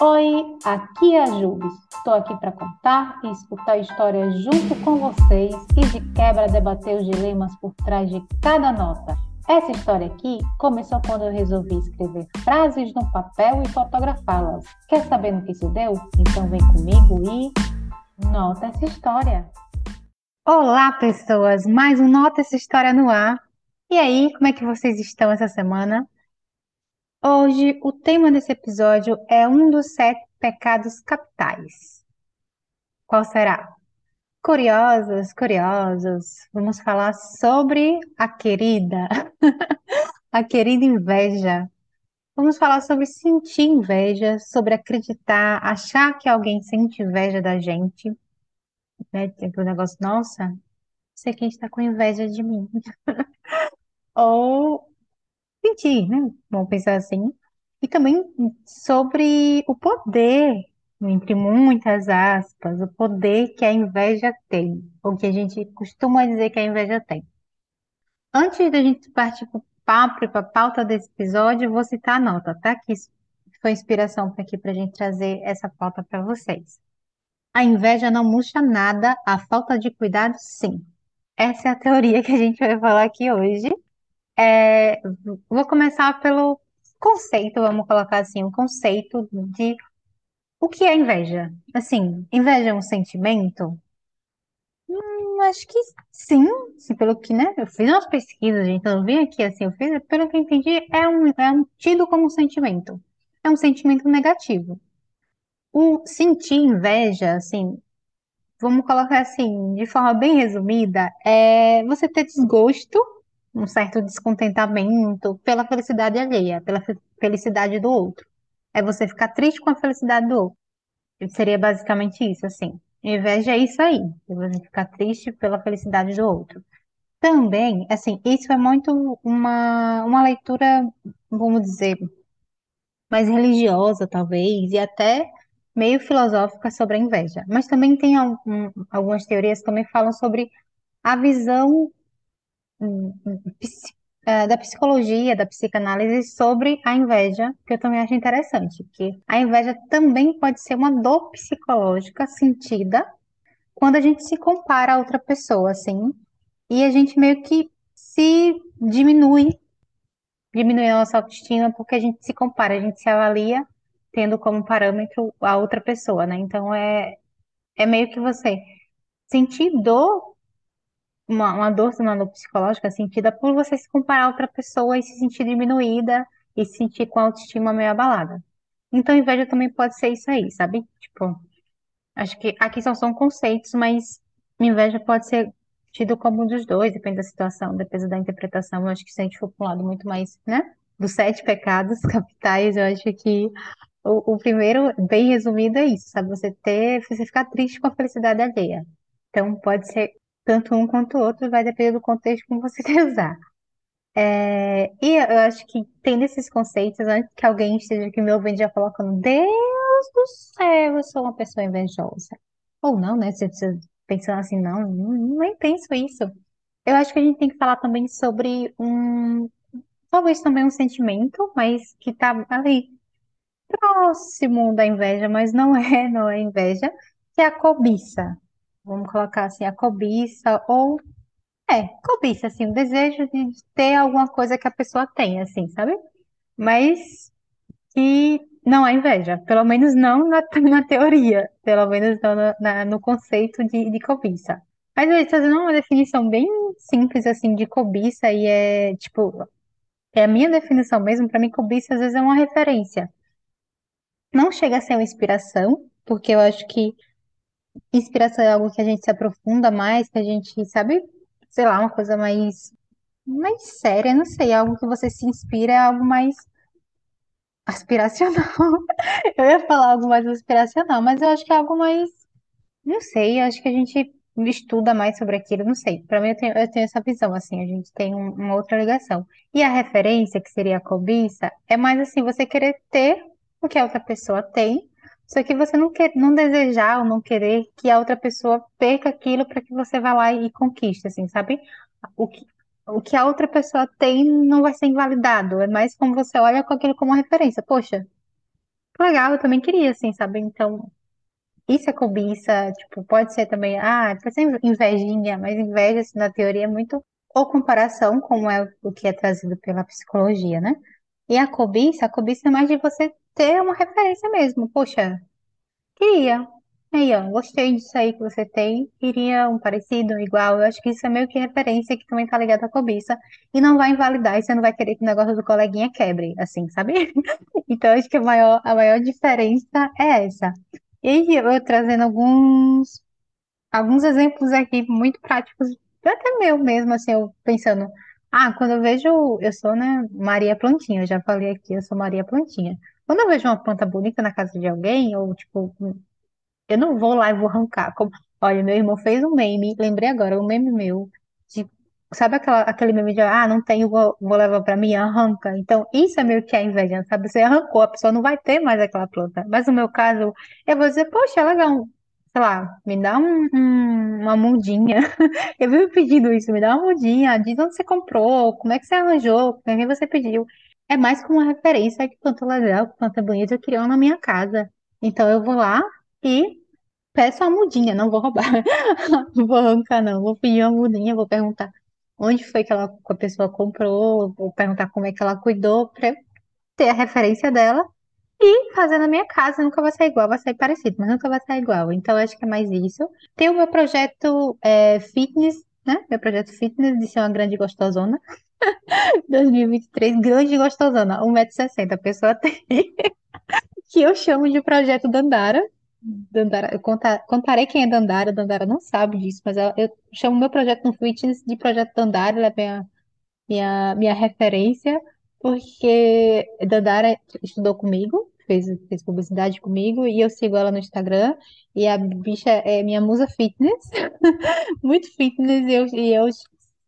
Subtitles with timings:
[0.00, 1.72] Oi, aqui é a Jubes.
[1.94, 7.06] Estou aqui para contar e escutar histórias junto com vocês e de quebra debater os
[7.06, 9.16] dilemas por trás de cada nota.
[9.48, 14.64] Essa história aqui começou quando eu resolvi escrever frases no papel e fotografá-las.
[14.88, 15.92] Quer saber no que isso deu?
[16.18, 17.52] Então vem comigo e
[18.26, 19.48] nota essa história.
[20.44, 21.64] Olá, pessoas!
[21.66, 23.38] Mais um Nota essa história no ar.
[23.88, 26.04] E aí, como é que vocês estão essa semana?
[27.26, 32.04] Hoje, o tema desse episódio é um dos sete pecados capitais.
[33.06, 33.74] Qual será?
[34.42, 39.08] Curiosos, curiosos, vamos falar sobre a querida,
[40.30, 41.66] a querida inveja.
[42.36, 48.14] Vamos falar sobre sentir inveja, sobre acreditar, achar que alguém sente inveja da gente,
[49.10, 49.30] né?
[49.30, 50.54] Tipo o negócio, nossa,
[51.14, 52.68] sei quem está com inveja de mim.
[54.14, 54.93] Ou
[55.66, 56.30] sentir, né?
[56.50, 57.32] Vamos pensar assim.
[57.82, 58.22] E também
[58.66, 60.54] sobre o poder,
[61.02, 66.50] entre muitas aspas, o poder que a inveja tem, ou que a gente costuma dizer
[66.50, 67.26] que a inveja tem.
[68.32, 72.20] Antes da gente partir para o papo para a pauta desse episódio, vou citar a
[72.20, 72.74] nota, tá?
[72.76, 72.94] Que
[73.60, 76.80] foi inspiração aqui para a gente trazer essa pauta para vocês.
[77.54, 80.84] A inveja não murcha nada, a falta de cuidado, sim.
[81.36, 83.70] Essa é a teoria que a gente vai falar aqui hoje.
[84.36, 85.00] É,
[85.48, 86.60] vou começar pelo
[86.98, 89.76] conceito, vamos colocar assim, o conceito de
[90.60, 91.52] o que é inveja.
[91.74, 93.78] Assim, inveja é um sentimento?
[94.88, 95.78] Hum, acho que
[96.12, 96.46] sim,
[96.76, 97.54] assim, pelo que, né?
[97.56, 100.70] Eu fiz umas pesquisas, gente, eu vim aqui assim, eu fiz, pelo que eu entendi,
[100.92, 103.00] é um, é um tido como um sentimento.
[103.42, 104.80] É um sentimento negativo.
[105.72, 107.78] O sentir inveja, assim,
[108.60, 112.98] vamos colocar assim, de forma bem resumida, é você ter desgosto
[113.54, 116.82] um certo descontentamento pela felicidade alheia, pela
[117.20, 118.26] felicidade do outro.
[118.72, 120.58] É você ficar triste com a felicidade do outro.
[121.30, 122.78] Seria basicamente isso, assim.
[123.02, 126.64] Inveja é isso aí, você ficar triste pela felicidade do outro.
[127.20, 130.86] Também, assim, isso é muito uma, uma leitura,
[131.30, 131.98] vamos dizer,
[133.10, 135.30] mais religiosa, talvez, e até
[135.74, 137.44] meio filosófica sobre a inveja.
[137.48, 140.50] Mas também tem algum, algumas teorias que também falam sobre
[141.02, 141.90] a visão
[144.26, 149.38] é, da psicologia, da psicanálise sobre a inveja, que eu também acho interessante, que a
[149.38, 153.06] inveja também pode ser uma dor psicológica sentida
[153.74, 156.12] quando a gente se compara a outra pessoa, assim,
[156.70, 159.58] e a gente meio que se diminui,
[160.54, 163.66] diminui a nossa autoestima porque a gente se compara, a gente se avalia
[164.12, 166.36] tendo como parâmetro a outra pessoa, né?
[166.36, 167.16] Então é,
[167.76, 168.58] é meio que você
[169.26, 170.33] sentir dor
[171.28, 171.92] uma, uma dor,
[172.32, 176.26] psicológica sentida por você se comparar a outra pessoa e se sentir diminuída
[176.56, 178.42] e se sentir com a autoestima meio abalada.
[178.92, 180.84] Então, inveja também pode ser isso aí, sabe?
[181.00, 181.36] Tipo,
[182.16, 184.20] acho que aqui são só conceitos, mas
[184.60, 185.52] inveja pode ser
[185.92, 188.82] tido como um dos dois, depende da situação, depende da interpretação.
[188.82, 190.74] Eu acho que se a gente for para um lado muito mais, né?
[190.98, 193.50] Dos sete pecados capitais, eu acho que
[194.04, 196.28] o, o primeiro, bem resumido, é isso, sabe?
[196.30, 198.84] Você ter, você ficar triste com a felicidade alheia.
[199.30, 200.10] Então, pode ser
[200.44, 203.36] tanto um quanto o outro, vai depender do contexto como você quer usar.
[204.16, 208.58] É, e eu acho que tem desses conceitos, antes que alguém esteja aqui me ouvindo
[208.58, 212.28] já colocando, Deus do céu, eu sou uma pessoa invejosa.
[212.82, 213.32] Ou não, né?
[213.32, 213.48] Você
[214.06, 214.86] pensando assim, não,
[215.38, 216.24] nem penso isso.
[216.86, 219.48] Eu acho que a gente tem que falar também sobre um,
[220.10, 222.88] talvez também um sentimento, mas que tá ali
[223.68, 226.90] próximo da inveja, mas não é, não é inveja,
[227.34, 228.36] que é a cobiça
[228.84, 230.98] vamos colocar assim, a cobiça, ou
[231.70, 235.94] é, cobiça, assim, o desejo de ter alguma coisa que a pessoa tem, assim, sabe?
[236.56, 237.32] Mas
[237.94, 242.84] que não é inveja, pelo menos não na, na teoria, pelo menos não na, na-
[242.84, 244.60] no conceito de, de cobiça.
[244.96, 246.46] Mas eu estou fazendo uma definição bem
[246.78, 249.46] simples, assim, de cobiça, e é, tipo,
[250.14, 253.10] é a minha definição mesmo, para mim, cobiça às vezes é uma referência.
[254.34, 256.94] Não chega a ser uma inspiração, porque eu acho que
[257.92, 261.02] Inspiração é algo que a gente se aprofunda mais, que a gente sabe,
[261.50, 262.72] sei lá, uma coisa mais,
[263.26, 266.36] mais séria, não sei, algo que você se inspira é algo mais
[267.66, 268.44] aspiracional.
[269.38, 272.10] Eu ia falar algo mais aspiracional, mas eu acho que é algo mais,
[272.84, 276.02] não sei, eu acho que a gente estuda mais sobre aquilo, não sei.
[276.04, 278.78] Para mim, eu tenho, eu tenho essa visão, assim, a gente tem um- uma outra
[278.78, 279.26] ligação.
[279.54, 283.24] E a referência, que seria a cobiça, é mais assim, você querer ter
[283.62, 284.88] o que a outra pessoa tem
[285.26, 289.08] só que você não quer, não desejar ou não querer que a outra pessoa perca
[289.10, 291.60] aquilo para que você vá lá e conquiste, assim, sabe?
[292.16, 292.46] O que,
[292.86, 296.62] o que a outra pessoa tem não vai ser invalidado, é mais como você olha
[296.64, 297.62] com aquilo como referência.
[297.62, 298.06] Poxa,
[299.00, 300.40] legal, eu também queria, assim, sabe?
[300.40, 300.90] Então,
[301.68, 306.30] isso é cobiça, tipo, pode ser também, ah, pode ser invejinha, mas inveja, assim, na
[306.32, 307.04] teoria é muito,
[307.34, 310.74] ou comparação, como é o que é trazido pela psicologia, né?
[311.28, 314.68] E a cobiça, a cobiça é mais de você ter uma referência mesmo.
[314.68, 315.20] Poxa,
[315.96, 316.46] queria.
[316.92, 318.90] Aí, ó, gostei disso aí que você tem.
[319.00, 320.58] Queria um parecido, um igual.
[320.60, 323.18] Eu acho que isso é meio que referência que também tá ligado à cobiça.
[323.54, 326.34] E não vai invalidar, e você não vai querer que o negócio do coleguinha quebre,
[326.38, 327.12] assim, sabe?
[327.68, 330.52] Então, acho que a maior, a maior diferença é essa.
[331.02, 333.02] E eu trazendo alguns,
[333.72, 335.68] alguns exemplos aqui muito práticos,
[336.04, 337.88] até meu mesmo, assim, eu pensando.
[338.36, 341.96] Ah, quando eu vejo, eu sou, né, Maria Plantinha, eu já falei aqui, eu sou
[341.96, 342.76] Maria Plantinha.
[343.06, 345.72] Quando eu vejo uma planta bonita na casa de alguém, ou tipo,
[346.68, 347.94] eu não vou lá e vou arrancar.
[347.94, 348.10] Como...
[348.40, 351.08] Olha, meu irmão fez um meme, lembrei agora, um meme meu,
[351.48, 351.68] de...
[352.12, 355.56] sabe aquela, aquele meme de, ah, não tenho, vou, vou levar pra mim, arranca.
[355.58, 357.28] Então, isso é meio que a inveja, sabe?
[357.28, 359.44] Você arrancou, a pessoa não vai ter mais aquela planta.
[359.48, 360.32] Mas no meu caso,
[360.66, 361.86] eu vou dizer, poxa, é legal,
[362.34, 364.98] sei lá, me dá um, um- uma mudinha.
[365.58, 368.86] Eu vivo pedindo isso, me dá uma mudinha, diz onde você comprou, como é que
[368.86, 370.46] você arranjou, com quem você pediu.
[370.88, 373.96] É mais como uma referência que planta legal, que planta bonita, eu queria uma na
[373.96, 374.70] minha casa.
[375.02, 375.82] Então eu vou lá
[376.22, 376.58] e
[377.12, 378.44] peço uma mudinha, não vou roubar,
[379.34, 381.70] não vou arrancar, não, vou pedir uma mudinha, vou perguntar
[382.18, 385.88] onde foi que ela, que a pessoa comprou, vou perguntar como é que ela cuidou,
[385.88, 386.14] para
[386.76, 387.84] ter a referência dela
[388.40, 391.40] e fazer na minha casa nunca vai sair igual, vai sair parecido, mas nunca vai
[391.40, 391.92] sair igual.
[391.92, 393.08] Então, acho que é mais isso.
[393.36, 396.04] Tem o meu projeto é, fitness, né?
[396.10, 398.18] Meu projeto fitness de ser uma grande gostosona.
[399.28, 401.94] 2023, grande gostosona, 1,60m.
[401.94, 402.64] A pessoa tem.
[403.90, 405.62] Que eu chamo de projeto Dandara.
[406.02, 408.32] Dandara, eu conta- contarei quem é Dandara.
[408.32, 412.36] Dandara não sabe disso, mas eu, eu chamo meu projeto no fitness de projeto Dandara.
[412.38, 412.86] Ela é minha
[413.48, 415.00] minha, minha referência,
[415.44, 421.36] porque Dandara estudou comigo, fez, fez publicidade comigo, e eu sigo ela no Instagram,
[421.76, 423.90] e a bicha é minha musa fitness,
[424.82, 426.26] muito fitness, e eu, e eu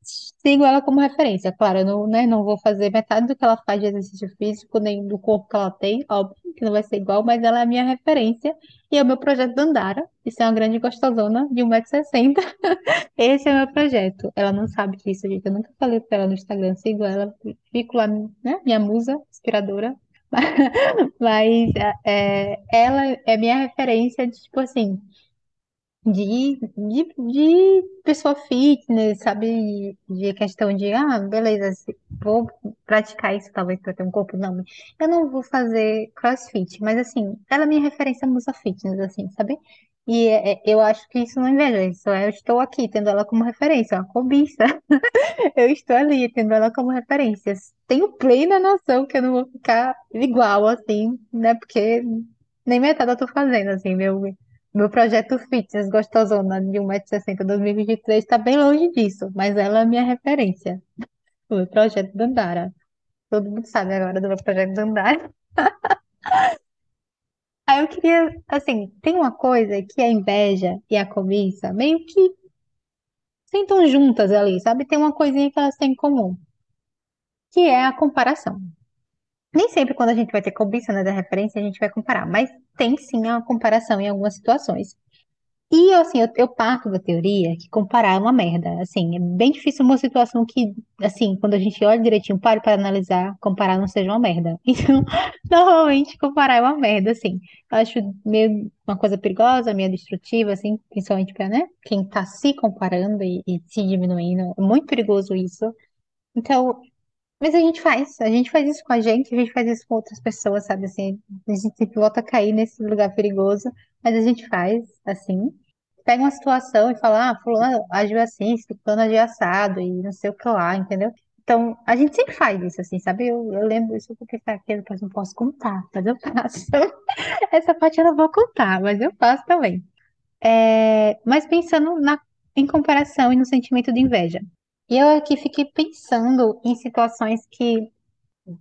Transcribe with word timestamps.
sigo 0.06 0.64
ela 0.64 0.80
como 0.80 1.00
referência. 1.00 1.52
Claro, 1.52 1.80
eu 1.80 1.84
não, 1.84 2.06
né, 2.06 2.26
não 2.26 2.44
vou 2.44 2.58
fazer 2.58 2.90
metade 2.90 3.26
do 3.26 3.36
que 3.36 3.44
ela 3.44 3.56
faz 3.56 3.80
de 3.80 3.86
exercício 3.86 4.28
físico, 4.36 4.78
nem 4.78 5.06
do 5.06 5.18
corpo 5.18 5.48
que 5.48 5.56
ela 5.56 5.70
tem, 5.70 6.04
óbvio 6.10 6.36
que 6.56 6.64
não 6.64 6.72
vai 6.72 6.82
ser 6.82 6.96
igual, 6.96 7.22
mas 7.22 7.42
ela 7.42 7.58
é 7.60 7.62
a 7.62 7.66
minha 7.66 7.84
referência, 7.84 8.54
e 8.90 8.96
é 8.96 9.02
o 9.02 9.06
meu 9.06 9.16
projeto 9.16 9.54
Dandara, 9.54 10.08
isso 10.24 10.42
é 10.42 10.46
uma 10.46 10.52
grande 10.52 10.78
gostosona 10.78 11.48
de 11.50 11.62
160 11.62 12.40
esse 13.16 13.48
é 13.48 13.52
o 13.52 13.56
meu 13.56 13.72
projeto. 13.72 14.32
Ela 14.34 14.52
não 14.52 14.66
sabe 14.68 14.96
disso, 14.96 15.28
gente. 15.28 15.46
Eu 15.46 15.52
nunca 15.52 15.70
falei 15.78 16.00
pra 16.00 16.18
ela 16.18 16.26
no 16.26 16.34
Instagram. 16.34 16.74
Sigo 16.76 17.04
ela, 17.04 17.34
fico 17.70 17.96
lá, 17.96 18.06
né? 18.06 18.60
Minha 18.64 18.78
musa 18.80 19.20
inspiradora. 19.30 19.94
Mas 21.20 21.72
é, 22.04 22.58
ela 22.72 23.16
é 23.26 23.36
minha 23.36 23.56
referência 23.56 24.26
de, 24.26 24.40
tipo 24.40 24.60
assim, 24.60 25.00
de, 26.06 26.58
de, 26.76 27.82
pessoa 28.04 28.34
fitness, 28.34 29.18
sabe? 29.18 29.98
De 30.08 30.32
questão 30.34 30.72
de, 30.74 30.92
ah, 30.92 31.18
beleza, 31.20 31.70
vou 32.22 32.48
praticar 32.86 33.34
isso 33.36 33.50
talvez 33.52 33.80
para 33.80 33.94
ter 33.94 34.02
um 34.04 34.10
corpo. 34.10 34.36
Não, 34.36 34.62
eu 35.00 35.08
não 35.08 35.30
vou 35.30 35.42
fazer 35.42 36.10
CrossFit, 36.14 36.80
mas 36.80 36.98
assim, 36.98 37.36
ela 37.50 37.64
é 37.64 37.66
minha 37.66 37.80
referência 37.82 38.26
musa 38.28 38.52
fitness, 38.52 38.98
assim, 39.00 39.28
sabe? 39.32 39.56
E 40.06 40.28
é- 40.28 40.52
é- 40.52 40.62
eu 40.64 40.80
acho 40.80 41.08
que 41.08 41.18
isso 41.20 41.40
não 41.40 41.48
é 41.48 41.50
inveja, 41.50 41.82
isso 41.84 42.08
é, 42.10 42.26
eu 42.26 42.30
estou 42.30 42.60
aqui 42.60 42.88
tendo 42.88 43.08
ela 43.10 43.24
como 43.24 43.42
referência, 43.44 43.98
uma 43.98 44.06
cobiça. 44.06 44.64
Eu 45.56 45.68
estou 45.70 45.96
ali 45.96 46.30
tendo 46.32 46.52
ela 46.54 46.72
como 46.72 46.90
referência. 46.90 47.54
Tenho 47.86 48.12
plena 48.12 48.58
noção 48.60 49.06
que 49.06 49.16
eu 49.18 49.22
não 49.22 49.32
vou 49.32 49.46
ficar 49.50 49.94
igual, 50.12 50.66
assim, 50.66 51.18
né? 51.32 51.54
Porque 51.54 52.02
nem 52.66 52.80
metade 52.80 53.10
eu 53.12 53.16
tô 53.16 53.26
fazendo, 53.28 53.70
assim, 53.70 53.94
meu. 53.94 54.22
Meu 54.76 54.90
projeto 54.90 55.38
fitness 55.38 55.88
gostosona 55.88 56.60
de 56.60 56.78
1,60m 56.78 57.46
2023 57.46 58.22
está 58.22 58.36
bem 58.36 58.58
longe 58.58 58.90
disso, 58.90 59.30
mas 59.34 59.56
ela 59.56 59.78
é 59.78 59.82
a 59.82 59.86
minha 59.86 60.04
referência. 60.04 60.82
O 61.48 61.56
meu 61.56 61.66
projeto 61.66 62.14
Dandara. 62.14 62.74
Todo 63.30 63.50
mundo 63.50 63.66
sabe 63.66 63.94
agora 63.94 64.20
do 64.20 64.28
meu 64.28 64.36
projeto 64.36 64.74
Dandara. 64.74 65.30
Aí 67.66 67.80
eu 67.80 67.88
queria, 67.88 68.42
assim, 68.46 68.88
tem 69.00 69.14
uma 69.14 69.32
coisa 69.32 69.82
que 69.82 70.02
a 70.02 70.10
inveja 70.10 70.78
e 70.90 70.96
a 70.98 71.06
cobiça 71.06 71.72
meio 71.72 72.04
que 72.04 72.34
sentam 73.46 73.86
juntas 73.86 74.30
ali, 74.30 74.60
sabe? 74.60 74.86
Tem 74.86 74.98
uma 74.98 75.12
coisinha 75.14 75.50
que 75.50 75.58
elas 75.58 75.76
têm 75.76 75.92
em 75.92 75.96
comum, 75.96 76.36
que 77.50 77.60
é 77.60 77.86
a 77.86 77.96
comparação. 77.96 78.60
Nem 79.56 79.68
sempre 79.70 79.94
quando 79.94 80.10
a 80.10 80.14
gente 80.14 80.30
vai 80.32 80.42
ter 80.42 80.52
cobiça, 80.52 80.92
né, 80.92 81.02
da 81.02 81.12
referência, 81.12 81.60
a 81.60 81.64
gente 81.64 81.78
vai 81.80 81.90
comparar, 81.90 82.26
mas 82.26 82.50
tem 82.76 82.96
sim 82.98 83.26
a 83.26 83.40
comparação 83.42 84.00
em 84.00 84.08
algumas 84.08 84.34
situações. 84.34 84.96
E 85.72 85.94
assim, 85.94 86.20
eu, 86.20 86.28
eu 86.36 86.48
parto 86.48 86.90
da 86.90 86.98
teoria 87.00 87.56
que 87.58 87.68
comparar 87.70 88.14
é 88.14 88.18
uma 88.18 88.32
merda. 88.32 88.70
Assim, 88.80 89.16
é 89.16 89.20
bem 89.20 89.50
difícil 89.50 89.84
uma 89.84 89.98
situação 89.98 90.46
que, 90.46 90.74
assim, 91.02 91.36
quando 91.40 91.54
a 91.54 91.58
gente 91.58 91.84
olha 91.84 92.00
direitinho, 92.00 92.38
pare 92.38 92.60
para 92.60 92.74
analisar, 92.74 93.34
comparar 93.40 93.78
não 93.78 93.88
seja 93.88 94.10
uma 94.10 94.18
merda. 94.20 94.58
Então, 94.66 95.02
normalmente 95.50 96.18
comparar 96.18 96.56
é 96.56 96.60
uma 96.60 96.76
merda, 96.78 97.10
assim. 97.12 97.40
Eu 97.72 97.78
acho 97.78 97.98
meio 98.24 98.70
uma 98.86 98.96
coisa 98.96 99.18
perigosa, 99.18 99.74
meio 99.74 99.90
destrutiva, 99.90 100.52
assim, 100.52 100.78
principalmente 100.90 101.34
para, 101.34 101.48
né, 101.48 101.62
quem 101.84 102.06
tá 102.08 102.24
se 102.26 102.54
comparando 102.54 103.22
e, 103.24 103.42
e 103.46 103.60
se 103.66 103.82
diminuindo. 103.86 104.54
É 104.58 104.60
muito 104.62 104.86
perigoso 104.86 105.34
isso. 105.34 105.74
Então, 106.34 106.80
mas 107.40 107.54
a 107.54 107.58
gente 107.58 107.80
faz, 107.80 108.20
a 108.20 108.26
gente 108.28 108.50
faz 108.50 108.68
isso 108.68 108.82
com 108.84 108.92
a 108.92 109.00
gente, 109.00 109.34
a 109.34 109.38
gente 109.38 109.52
faz 109.52 109.68
isso 109.68 109.86
com 109.88 109.96
outras 109.96 110.20
pessoas, 110.20 110.66
sabe? 110.66 110.86
Assim, 110.86 111.20
a 111.46 111.52
gente 111.52 111.76
sempre 111.76 111.94
volta 111.94 112.20
a 112.20 112.22
cair 112.22 112.52
nesse 112.52 112.82
lugar 112.82 113.14
perigoso, 113.14 113.70
mas 114.02 114.14
a 114.16 114.20
gente 114.22 114.48
faz 114.48 114.82
assim. 115.06 115.50
Pega 116.04 116.22
uma 116.22 116.30
situação 116.30 116.90
e 116.90 116.98
fala, 116.98 117.30
ah, 117.30 117.40
fulano 117.42 117.84
agiu 117.90 118.20
assim, 118.20 118.54
fulano 118.84 119.02
agiu 119.02 119.20
assado 119.20 119.80
e 119.80 120.02
não 120.02 120.12
sei 120.12 120.30
o 120.30 120.34
que 120.34 120.48
lá, 120.48 120.76
entendeu? 120.76 121.12
Então, 121.42 121.76
a 121.86 121.94
gente 121.94 122.16
sempre 122.16 122.34
faz 122.34 122.60
isso, 122.62 122.80
assim, 122.80 122.98
sabe? 122.98 123.28
Eu, 123.28 123.52
eu 123.52 123.66
lembro 123.66 123.96
isso 123.96 124.14
porque 124.16 124.38
tá 124.40 124.54
aqui, 124.54 124.76
depois 124.76 125.00
não 125.00 125.08
posso 125.08 125.34
contar, 125.34 125.82
mas 125.94 126.06
eu 126.06 126.16
faço. 126.18 126.66
Essa 127.52 127.74
parte 127.74 128.00
eu 128.00 128.04
não 128.04 128.16
vou 128.16 128.30
contar, 128.30 128.80
mas 128.80 129.00
eu 129.00 129.12
faço 129.18 129.44
também. 129.46 129.84
É, 130.42 131.18
mas 131.24 131.46
pensando 131.46 132.00
na, 132.00 132.20
em 132.56 132.66
comparação 132.66 133.32
e 133.32 133.36
no 133.36 133.44
sentimento 133.46 133.92
de 133.92 134.00
inveja. 134.00 134.40
E 134.88 134.96
eu 134.98 135.08
aqui 135.16 135.36
fiquei 135.36 135.64
pensando 135.64 136.60
em 136.64 136.74
situações 136.76 137.40
que, 137.50 137.90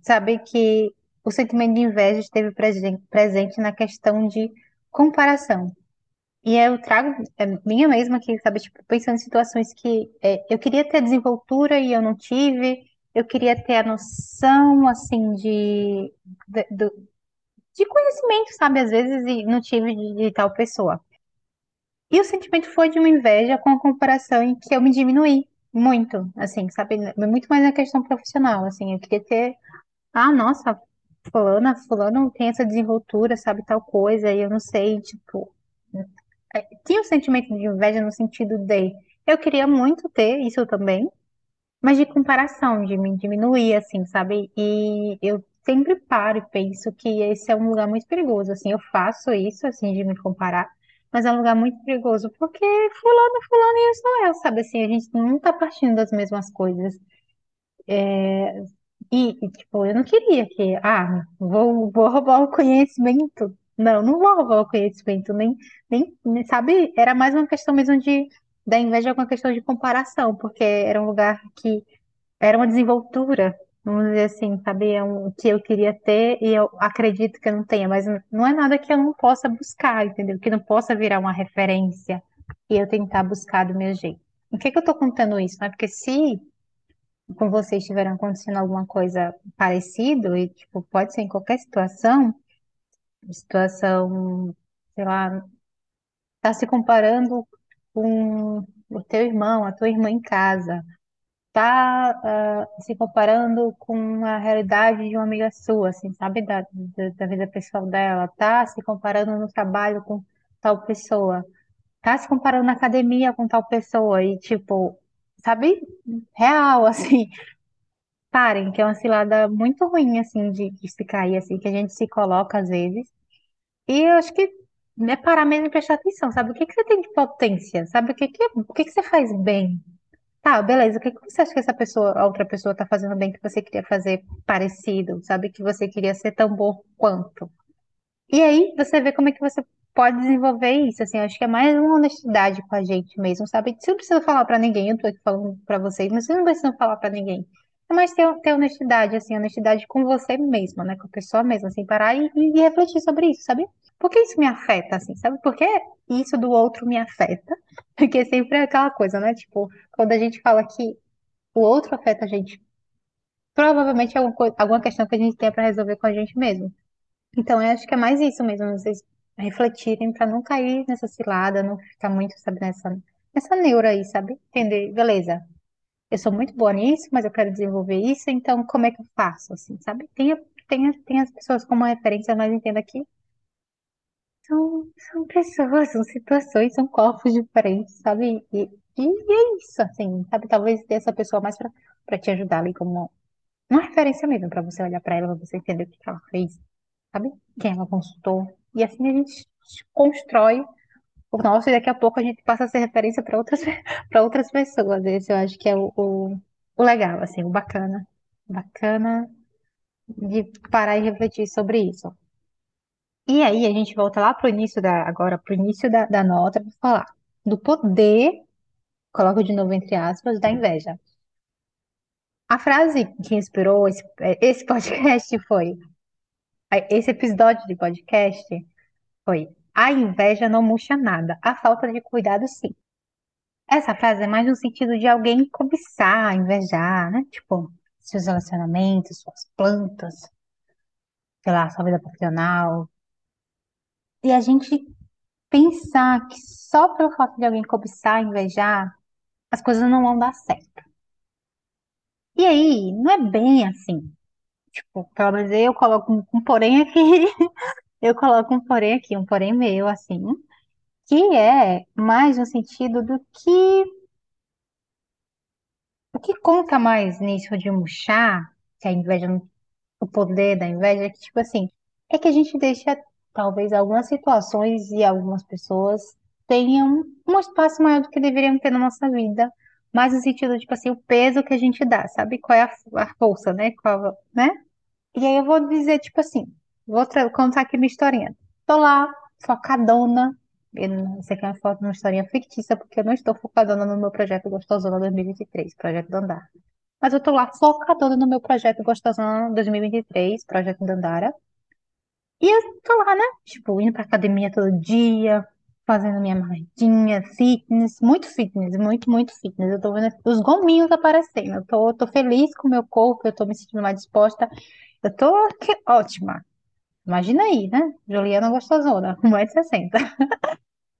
sabe, 0.02 0.38
que 0.40 0.92
o 1.24 1.30
sentimento 1.30 1.74
de 1.74 1.82
inveja 1.82 2.20
esteve 2.20 2.52
presen- 2.52 2.98
presente 3.10 3.60
na 3.60 3.72
questão 3.72 4.28
de 4.28 4.52
comparação. 4.90 5.72
E 6.44 6.56
eu 6.56 6.80
trago 6.82 7.24
é, 7.38 7.46
minha 7.66 7.88
mesma 7.88 8.18
aqui, 8.18 8.38
sabe, 8.40 8.60
tipo, 8.60 8.82
pensando 8.86 9.16
em 9.16 9.18
situações 9.18 9.74
que 9.74 10.10
é, 10.22 10.44
eu 10.54 10.58
queria 10.58 10.88
ter 10.88 11.02
desenvoltura 11.02 11.78
e 11.80 11.92
eu 11.92 12.02
não 12.02 12.16
tive, 12.16 12.84
eu 13.14 13.24
queria 13.26 13.56
ter 13.62 13.76
a 13.76 13.84
noção, 13.84 14.88
assim, 14.88 15.34
de, 15.34 16.12
de, 16.48 16.64
do- 16.70 17.08
de 17.74 17.86
conhecimento, 17.86 18.52
sabe, 18.58 18.80
às 18.80 18.90
vezes, 18.90 19.26
e 19.26 19.44
não 19.44 19.60
tive 19.60 19.94
de, 19.94 20.14
de 20.16 20.32
tal 20.32 20.52
pessoa. 20.54 21.00
E 22.10 22.20
o 22.20 22.24
sentimento 22.24 22.68
foi 22.74 22.88
de 22.88 22.98
uma 22.98 23.08
inveja 23.08 23.56
com 23.58 23.70
a 23.70 23.78
comparação 23.80 24.42
em 24.42 24.56
que 24.58 24.74
eu 24.74 24.80
me 24.80 24.90
diminuí 24.90 25.48
muito, 25.76 26.30
assim, 26.36 26.68
sabe? 26.70 26.96
Muito 27.16 27.46
mais 27.48 27.62
na 27.62 27.72
questão 27.72 28.02
profissional, 28.02 28.64
assim. 28.66 28.92
Eu 28.94 29.00
queria 29.00 29.22
ter, 29.24 29.54
ah, 30.14 30.32
nossa, 30.32 30.80
fulana, 31.32 31.76
fulano 31.88 32.30
tem 32.32 32.48
essa 32.48 32.66
desenvoltura, 32.66 33.36
sabe 33.36 33.64
tal 33.66 33.82
coisa, 33.82 34.32
e 34.32 34.40
eu 34.42 34.50
não 34.50 34.60
sei, 34.60 35.00
tipo, 35.02 35.52
é, 36.54 36.62
tinha 36.86 37.00
o 37.00 37.04
sentimento 37.04 37.48
de 37.56 37.66
inveja 37.66 38.00
no 38.00 38.12
sentido 38.12 38.58
de 38.58 38.92
eu 39.26 39.38
queria 39.38 39.66
muito 39.66 40.08
ter 40.10 40.38
isso 40.40 40.64
também, 40.66 41.08
mas 41.82 41.98
de 41.98 42.06
comparação, 42.06 42.84
de 42.84 42.96
me 42.98 43.16
diminuir, 43.16 43.74
assim, 43.76 44.06
sabe? 44.06 44.50
E 44.56 45.18
eu 45.22 45.44
sempre 45.64 45.96
paro 45.96 46.38
e 46.38 46.46
penso 46.50 46.92
que 46.92 47.22
esse 47.22 47.50
é 47.52 47.56
um 47.56 47.68
lugar 47.70 47.88
muito 47.88 48.06
perigoso, 48.06 48.52
assim, 48.52 48.72
eu 48.72 48.78
faço 48.92 49.32
isso, 49.32 49.66
assim, 49.66 49.92
de 49.94 50.04
me 50.04 50.16
comparar, 50.16 50.68
mas 51.12 51.24
é 51.24 51.32
um 51.32 51.36
lugar 51.38 51.54
muito 51.56 51.82
perigoso, 51.84 52.30
porque 52.38 52.64
fulano, 53.00 53.40
fulano 53.48 53.78
e 53.78 53.88
eu 53.90 53.94
sou 53.94 54.26
eu, 54.26 54.34
sabe? 54.34 54.60
Assim, 54.62 54.84
a 54.84 54.88
gente 54.88 55.08
não 55.14 55.38
tá 55.38 55.52
partindo 55.52 55.96
das 55.96 56.10
mesmas 56.12 56.50
coisas. 56.52 56.94
E, 59.12 59.28
e, 59.44 59.50
tipo, 59.50 59.86
eu 59.86 59.94
não 59.94 60.04
queria 60.04 60.46
que, 60.48 60.76
ah, 60.82 61.22
vou, 61.38 61.90
vou 61.90 62.08
roubar 62.10 62.42
o 62.42 62.50
conhecimento. 62.50 63.56
Não, 63.78 64.02
não 64.02 64.18
vou 64.18 64.34
roubar 64.36 64.60
o 64.62 64.68
conhecimento, 64.68 65.32
nem, 65.32 65.54
nem, 65.90 66.16
nem- 66.24 66.44
sabe? 66.46 66.92
Era 66.96 67.14
mais 67.14 67.34
uma 67.34 67.46
questão 67.46 67.74
mesmo 67.74 67.98
de, 67.98 68.26
da 68.66 68.78
inveja 68.78 69.14
com 69.14 69.20
uma 69.20 69.28
questão 69.28 69.52
de 69.52 69.60
comparação, 69.62 70.34
porque 70.34 70.64
era 70.64 71.00
um 71.02 71.06
lugar 71.06 71.40
que 71.56 71.84
era 72.40 72.58
uma 72.58 72.66
desenvoltura, 72.66 73.56
vamos 73.86 74.06
dizer 74.06 74.24
assim, 74.24 74.60
sabe? 74.64 74.90
É 74.90 75.02
um, 75.04 75.30
que 75.30 75.48
eu 75.48 75.62
queria 75.62 75.94
ter 75.94 76.38
e 76.42 76.52
eu 76.52 76.68
acredito 76.78 77.40
que 77.40 77.48
eu 77.48 77.56
não 77.56 77.64
tenha, 77.64 77.88
mas 77.88 78.04
não 78.32 78.44
é 78.44 78.52
nada 78.52 78.76
que 78.76 78.92
eu 78.92 78.96
não 78.96 79.12
possa 79.12 79.48
buscar, 79.48 80.04
entendeu? 80.04 80.40
Que 80.40 80.50
não 80.50 80.58
possa 80.58 80.92
virar 80.94 81.20
uma 81.20 81.32
referência 81.32 82.20
e 82.68 82.76
eu 82.76 82.88
tentar 82.88 83.22
buscar 83.22 83.64
do 83.64 83.76
meu 83.78 83.94
jeito. 83.94 84.20
Por 84.50 84.58
que 84.58 84.72
que 84.72 84.78
eu 84.78 84.84
tô 84.84 84.92
contando 84.92 85.38
isso? 85.38 85.58
Né? 85.60 85.68
Porque 85.68 85.86
se 85.86 86.40
com 87.36 87.48
vocês 87.48 87.84
tiveram 87.84 88.14
acontecendo 88.14 88.56
alguma 88.56 88.84
coisa 88.86 89.32
parecida, 89.56 90.36
e 90.36 90.48
tipo, 90.48 90.82
pode 90.82 91.12
ser 91.12 91.22
em 91.22 91.28
qualquer 91.28 91.58
situação, 91.58 92.34
situação, 93.30 94.54
sei 94.94 95.04
lá, 95.04 95.44
tá 96.40 96.52
se 96.52 96.66
comparando 96.66 97.46
com 97.94 98.64
o 98.90 99.02
teu 99.02 99.22
irmão, 99.22 99.64
a 99.64 99.72
tua 99.72 99.88
irmã 99.88 100.10
em 100.10 100.20
casa, 100.20 100.82
tá 101.56 102.10
ah, 102.22 102.68
se 102.82 102.94
comparando 102.96 103.74
com 103.78 104.24
a 104.26 104.36
realidade 104.38 105.08
de 105.08 105.16
uma 105.16 105.24
amiga 105.24 105.50
sua, 105.50 105.88
assim, 105.90 106.12
sabe, 106.12 106.42
da, 106.44 106.60
da, 106.72 107.08
da 107.16 107.26
vida 107.26 107.46
pessoal 107.48 107.86
dela, 107.86 108.28
tá 108.36 108.66
se 108.66 108.82
comparando 108.82 109.38
no 109.38 109.48
trabalho 109.48 110.02
com 110.04 110.22
tal 110.60 110.82
pessoa, 110.82 111.44
tá 112.02 112.18
se 112.18 112.28
comparando 112.28 112.64
na 112.66 112.72
academia 112.74 113.32
com 113.32 113.48
tal 113.48 113.66
pessoa, 113.68 114.22
e 114.24 114.38
tipo, 114.38 114.98
sabe, 115.44 115.80
real, 116.36 116.86
assim, 116.88 117.28
Parem, 118.30 118.70
que 118.72 118.80
é 118.80 118.84
uma 118.84 118.94
cilada 118.94 119.48
muito 119.48 119.86
ruim, 119.86 120.18
assim, 120.18 120.50
de, 120.52 120.70
de 120.70 120.88
se 120.90 121.04
cair, 121.04 121.36
assim, 121.38 121.58
que 121.58 121.66
a 121.68 121.70
gente 121.72 121.92
se 121.94 122.06
coloca 122.08 122.58
às 122.58 122.68
vezes. 122.68 123.08
E 123.88 124.02
eu 124.02 124.14
acho 124.14 124.32
que 124.34 124.50
é 125.10 125.16
parar 125.16 125.44
mesmo 125.46 125.66
e 125.68 125.70
prestar 125.70 125.94
atenção, 125.94 126.32
sabe? 126.32 126.52
O 126.52 126.54
que 126.54 126.66
que 126.66 126.74
você 126.74 126.84
tem 126.84 127.00
de 127.02 127.12
potência? 127.14 127.86
Sabe? 127.86 128.12
O 128.12 128.16
que 128.16 128.28
que, 128.28 128.44
o 128.56 128.74
que 128.74 128.84
que 128.84 128.90
você 128.92 129.02
faz 129.04 129.32
bem? 129.42 129.82
Tá, 130.46 130.62
beleza. 130.62 130.98
O 130.98 131.00
que 131.00 131.10
você 131.28 131.42
acha 131.42 131.52
que 131.52 131.58
essa 131.58 131.74
pessoa, 131.74 132.12
a 132.16 132.24
outra 132.24 132.46
pessoa 132.46 132.72
tá 132.72 132.86
fazendo 132.86 133.16
bem 133.16 133.32
que 133.32 133.42
você 133.42 133.60
queria 133.60 133.82
fazer 133.82 134.22
parecido? 134.46 135.20
Sabe? 135.24 135.50
Que 135.50 135.60
você 135.60 135.88
queria 135.88 136.14
ser 136.14 136.30
tão 136.30 136.54
bom 136.54 136.80
quanto? 136.96 137.50
E 138.32 138.42
aí 138.42 138.74
você 138.76 139.00
vê 139.00 139.12
como 139.12 139.28
é 139.28 139.32
que 139.32 139.40
você 139.40 139.64
pode 139.94 140.18
desenvolver 140.18 140.72
isso, 140.72 141.02
assim, 141.02 141.18
acho 141.18 141.38
que 141.38 141.44
é 141.44 141.48
mais 141.48 141.76
uma 141.76 141.96
honestidade 141.96 142.62
com 142.68 142.76
a 142.76 142.84
gente 142.84 143.20
mesmo, 143.20 143.46
sabe? 143.48 143.76
Você 143.78 143.90
não 143.90 143.96
precisa 143.96 144.22
falar 144.22 144.44
pra 144.44 144.58
ninguém, 144.58 144.90
eu 144.90 144.98
tô 144.98 145.08
aqui 145.08 145.18
falando 145.24 145.58
pra 145.66 145.78
vocês, 145.78 146.12
mas 146.12 146.26
você 146.26 146.34
não 146.34 146.44
precisa 146.44 146.72
falar 146.78 146.96
pra 146.98 147.10
ninguém. 147.10 147.46
É 147.90 147.94
mais 147.94 148.12
ter, 148.14 148.32
ter 148.40 148.52
honestidade, 148.54 149.16
assim, 149.16 149.36
honestidade 149.36 149.86
com 149.86 150.04
você 150.04 150.36
mesma, 150.36 150.84
né? 150.84 150.96
Com 150.96 151.06
a 151.06 151.10
pessoa 151.10 151.42
mesma, 151.44 151.68
assim, 151.68 151.86
parar 151.86 152.14
e, 152.16 152.30
e 152.34 152.60
refletir 152.60 153.00
sobre 153.00 153.28
isso, 153.30 153.42
sabe? 153.44 153.66
Por 153.98 154.10
que 154.10 154.18
isso 154.20 154.38
me 154.38 154.46
afeta, 154.46 154.96
assim, 154.96 155.14
sabe? 155.16 155.40
Por 155.40 155.54
que 155.54 155.64
isso 156.08 156.36
do 156.36 156.50
outro 156.50 156.86
me 156.86 156.96
afeta? 156.98 157.54
Porque 157.96 158.24
sempre 158.24 158.58
é 158.58 158.62
aquela 158.62 158.90
coisa, 158.90 159.20
né? 159.20 159.34
Tipo, 159.34 159.68
quando 159.92 160.12
a 160.12 160.18
gente 160.18 160.40
fala 160.42 160.66
que 160.66 160.96
o 161.54 161.60
outro 161.60 161.94
afeta 161.94 162.24
a 162.26 162.28
gente, 162.28 162.60
provavelmente 163.54 164.16
é 164.16 164.20
alguma, 164.20 164.54
alguma 164.58 164.80
questão 164.80 165.06
que 165.06 165.14
a 165.16 165.18
gente 165.18 165.36
tem 165.36 165.52
pra 165.52 165.64
resolver 165.64 165.96
com 165.96 166.06
a 166.06 166.12
gente 166.12 166.38
mesmo. 166.38 166.72
Então, 167.38 167.62
eu 167.62 167.70
acho 167.72 167.86
que 167.86 167.94
é 167.94 167.98
mais 167.98 168.20
isso 168.20 168.44
mesmo, 168.44 168.70
vocês 168.72 169.02
refletirem 169.38 170.12
para 170.12 170.26
não 170.26 170.42
cair 170.42 170.84
nessa 170.88 171.08
cilada, 171.08 171.62
não 171.62 171.78
ficar 171.78 172.10
muito, 172.10 172.38
sabe, 172.40 172.60
nessa, 172.60 172.98
nessa 173.34 173.56
neura 173.56 173.90
aí, 173.90 174.04
sabe? 174.04 174.38
Entender, 174.50 174.92
beleza, 174.92 175.42
eu 176.10 176.18
sou 176.18 176.32
muito 176.32 176.54
boa 176.54 176.72
nisso, 176.72 177.08
mas 177.12 177.24
eu 177.24 177.30
quero 177.30 177.50
desenvolver 177.52 177.96
isso, 177.98 178.30
então 178.30 178.64
como 178.66 178.86
é 178.86 178.90
que 178.90 179.00
eu 179.00 179.06
faço, 179.16 179.52
assim, 179.52 179.78
sabe? 179.80 180.08
Tenha 180.14 180.38
as 181.22 181.30
pessoas 181.32 181.64
como 181.64 181.84
referência, 181.84 182.34
mas 182.36 182.52
entenda 182.52 182.82
que 182.82 183.02
são, 184.46 184.86
são 185.10 185.26
pessoas, 185.26 185.92
são 185.92 186.04
situações, 186.04 186.74
são 186.74 186.86
corpos 186.86 187.32
diferentes, 187.32 187.98
sabe? 188.00 188.44
E, 188.52 188.62
e 188.98 189.02
é 189.32 189.56
isso, 189.58 189.82
assim, 189.82 190.24
sabe? 190.30 190.48
Talvez 190.48 190.82
ter 190.84 190.94
essa 190.94 191.12
pessoa 191.12 191.40
mais 191.40 191.56
para 192.06 192.18
te 192.18 192.30
ajudar 192.30 192.60
ali 192.60 192.72
como 192.74 193.10
uma 193.70 193.82
referência 193.82 194.28
mesmo, 194.28 194.50
para 194.50 194.62
você 194.62 194.82
olhar 194.82 195.00
para 195.00 195.16
ela, 195.16 195.28
para 195.28 195.46
você 195.46 195.56
entender 195.58 195.84
o 195.84 195.88
que 195.90 195.98
que 195.98 196.08
ela 196.10 196.20
fez 196.30 196.60
sabe? 197.12 197.32
Quem 197.60 197.72
ela 197.72 197.86
consultou. 197.86 198.46
E 198.74 198.84
assim 198.84 199.08
a 199.08 199.12
gente 199.14 199.46
constrói 199.92 200.64
o 201.36 201.42
nosso 201.42 201.68
e 201.68 201.72
daqui 201.72 201.90
a 201.90 201.94
pouco 201.94 202.20
a 202.20 202.22
gente 202.22 202.42
passa 202.42 202.64
a 202.64 202.68
ser 202.68 202.78
referência 202.78 203.22
para 203.22 203.38
outras, 203.38 203.60
para 204.10 204.22
outras 204.24 204.50
pessoas. 204.50 205.04
Esse 205.04 205.32
eu 205.32 205.36
acho 205.36 205.58
que 205.58 205.68
é 205.68 205.76
o, 205.76 205.92
o, 205.96 206.36
o 206.76 206.82
legal, 206.82 207.22
assim, 207.22 207.44
o 207.44 207.50
bacana. 207.50 208.06
Bacana 208.48 209.28
de 210.08 210.44
parar 210.70 210.98
e 210.98 211.02
refletir 211.02 211.46
sobre 211.48 211.78
isso. 211.80 212.12
E 213.28 213.42
aí 213.42 213.66
a 213.66 213.70
gente 213.70 213.94
volta 213.94 214.20
lá 214.20 214.34
pro 214.34 214.48
início 214.48 214.80
da, 214.80 215.02
agora 215.08 215.38
pro 215.38 215.54
início 215.54 215.90
da, 215.90 216.06
da 216.06 216.22
nota 216.24 216.60
para 216.60 216.70
falar 216.80 217.06
do 217.44 217.58
poder, 217.58 218.32
coloco 219.12 219.42
de 219.44 219.52
novo 219.52 219.72
entre 219.72 219.94
aspas, 219.96 220.40
da 220.40 220.50
inveja. 220.50 220.98
A 222.48 222.58
frase 222.58 223.06
que 223.24 223.34
inspirou 223.34 223.88
esse, 223.88 224.02
esse 224.40 224.64
podcast 224.66 225.38
foi, 225.40 225.76
esse 226.90 227.10
episódio 227.10 227.66
de 227.66 227.76
podcast 227.76 228.44
Foi. 229.24 229.48
A 229.76 229.92
inveja 229.92 230.48
não 230.48 230.60
murcha 230.60 230.96
nada. 230.96 231.38
A 231.40 231.54
falta 231.54 231.86
de 231.92 232.00
cuidado, 232.00 232.48
sim. 232.48 232.74
Essa 233.68 233.94
frase 233.94 234.22
é 234.24 234.26
mais 234.26 234.46
no 234.46 234.56
sentido 234.56 234.98
de 234.98 235.06
alguém 235.06 235.48
cobiçar, 235.50 236.34
invejar, 236.34 237.10
né? 237.12 237.24
Tipo, 237.30 237.72
seus 238.00 238.26
relacionamentos, 238.26 239.20
suas 239.20 239.46
plantas, 239.56 240.14
sei 241.42 241.52
lá, 241.52 241.70
sua 241.70 241.84
vida 241.84 241.98
profissional. 242.00 242.90
E 244.22 244.30
a 244.32 244.40
gente 244.42 244.84
pensar 245.50 246.28
que 246.28 246.36
só 246.40 246.94
pelo 246.96 247.12
fato 247.12 247.38
de 247.38 247.46
alguém 247.46 247.62
cobiçar, 247.62 248.22
invejar, 248.22 248.94
as 249.50 249.62
coisas 249.62 249.88
não 249.90 250.02
vão 250.02 250.18
dar 250.18 250.34
certo. 250.34 250.82
E 252.36 252.44
aí, 252.46 252.92
não 252.92 253.10
é 253.12 253.18
bem 253.30 253.66
assim. 253.66 254.12
Tipo, 254.72 255.04
pelo 255.14 255.32
menos 255.32 255.52
eu 255.52 255.74
coloco 255.74 256.12
um, 256.12 256.24
um 256.34 256.42
porém 256.44 256.82
aqui, 256.82 257.00
eu 258.06 258.14
coloco 258.14 258.54
um 258.54 258.60
porém 258.64 258.94
aqui, 258.94 259.16
um 259.16 259.24
porém 259.26 259.52
meu, 259.52 259.86
assim, 259.88 260.22
que 261.06 261.16
é 261.36 261.86
mais 261.96 262.38
no 262.38 262.46
sentido 262.46 263.02
do 263.04 263.18
que 263.20 263.84
O 266.12 266.18
que 266.18 266.34
conta 266.40 266.78
mais 266.78 267.20
nisso 267.20 267.56
de 267.58 267.70
murchar, 267.70 268.50
que 268.80 268.88
a 268.88 268.92
inveja, 268.92 269.28
o 270.00 270.06
poder 270.06 270.58
da 270.58 270.66
inveja, 270.66 271.04
é 271.04 271.10
que, 271.10 271.20
tipo 271.20 271.38
assim, 271.40 271.68
é 272.10 272.18
que 272.18 272.28
a 272.28 272.32
gente 272.32 272.58
deixa, 272.58 272.96
talvez, 273.32 273.72
algumas 273.72 274.08
situações 274.08 274.90
e 274.90 275.04
algumas 275.04 275.42
pessoas 275.44 276.02
tenham 276.46 277.04
um 277.26 277.38
espaço 277.40 277.82
maior 277.82 278.02
do 278.02 278.10
que 278.10 278.20
deveriam 278.20 278.58
ter 278.58 278.70
na 278.70 278.78
nossa 278.78 279.10
vida, 279.10 279.52
mas 279.92 280.12
no 280.14 280.20
sentido, 280.20 280.58
tipo 280.58 280.72
assim, 280.74 280.90
o 280.90 280.96
peso 280.96 281.42
que 281.42 281.54
a 281.54 281.58
gente 281.58 281.84
dá, 281.84 282.06
sabe? 282.08 282.38
Qual 282.38 282.56
é 282.58 282.62
a, 282.62 282.72
a 283.02 283.14
força, 283.16 283.52
né? 283.52 283.72
Qual, 283.72 284.16
né? 284.34 284.50
E 285.16 285.26
aí 285.26 285.36
eu 285.38 285.44
vou 285.44 285.68
dizer, 285.68 285.98
tipo 286.00 286.20
assim, 286.20 286.46
vou 286.86 287.06
contar 287.32 287.62
aqui 287.62 287.76
minha 287.76 287.88
historinha. 287.88 288.34
Tô 288.66 288.76
lá, 288.78 289.08
focadona. 289.44 290.36
Não 290.72 291.22
sei 291.22 291.36
que 291.36 291.44
é 291.44 291.48
uma 291.48 291.54
foto, 291.56 291.86
historinha 291.90 292.24
fictícia, 292.28 292.76
porque 292.76 293.00
eu 293.00 293.04
não 293.04 293.12
estou 293.14 293.34
focadona 293.34 293.86
no 293.86 293.96
meu 293.96 294.10
projeto 294.10 294.50
Gostosona 294.50 294.98
2023, 294.98 295.74
projeto 295.74 296.10
Dandara. 296.10 296.48
Mas 297.02 297.12
eu 297.14 297.20
tô 297.20 297.32
lá 297.32 297.50
focadona 297.52 298.16
no 298.16 298.28
meu 298.28 298.40
projeto 298.40 298.82
Gostosona 298.82 299.50
2023, 299.54 300.44
projeto 300.44 300.84
Dandara. 300.84 301.32
E 302.40 302.46
eu 302.48 302.80
tô 302.82 302.96
lá, 302.98 303.14
né? 303.14 303.22
Tipo, 303.44 303.80
indo 303.80 303.92
pra 303.92 304.02
academia 304.02 304.50
todo 304.52 304.70
dia, 304.80 305.46
fazendo 305.86 306.20
minha 306.20 306.34
marmitinha, 306.36 307.22
fitness, 307.22 307.98
muito 308.00 308.26
fitness, 308.28 308.76
muito, 308.76 309.10
muito 309.10 309.32
fitness. 309.40 309.72
Eu 309.72 309.80
tô 309.80 309.92
vendo 309.92 310.14
os 310.24 310.40
gominhos 310.40 310.90
aparecendo. 310.92 311.54
Eu 311.56 311.64
tô, 311.66 311.94
tô 311.94 312.06
feliz 312.06 312.54
com 312.56 312.68
o 312.68 312.70
meu 312.70 312.86
corpo, 312.86 313.26
eu 313.26 313.34
tô 313.34 313.46
me 313.46 313.54
sentindo 313.54 313.82
mais 313.82 313.96
disposta. 313.96 314.48
Eu 315.02 315.14
tô 315.16 315.48
que- 315.60 315.76
ótima. 315.88 316.44
Imagina 317.06 317.44
aí, 317.44 317.68
né? 317.68 317.94
Juliana 318.08 318.50
gostosona, 318.50 319.16
1,60m. 319.22 319.98